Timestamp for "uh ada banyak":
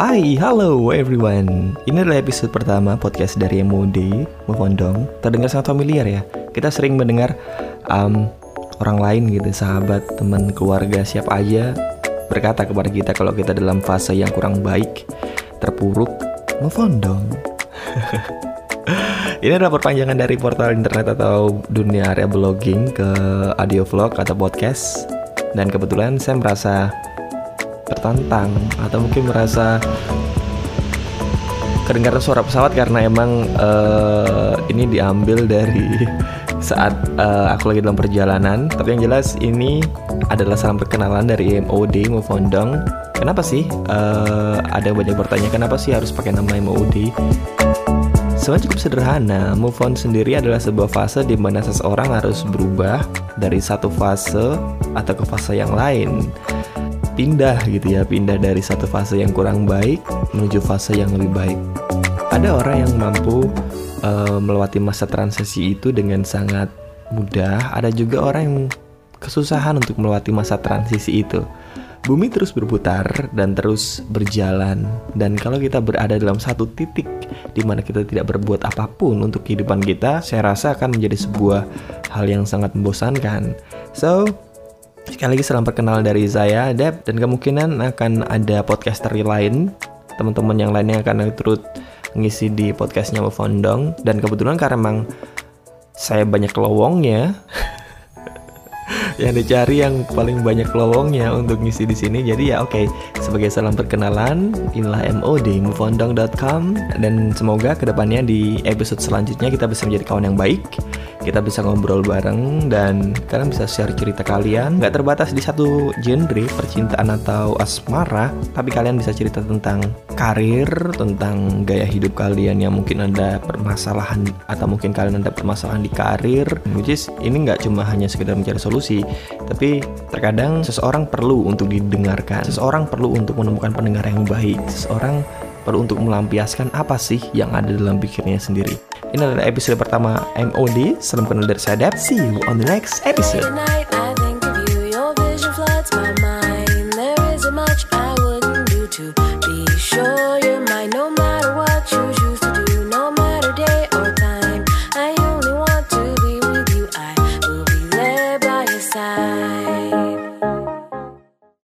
43.90-45.18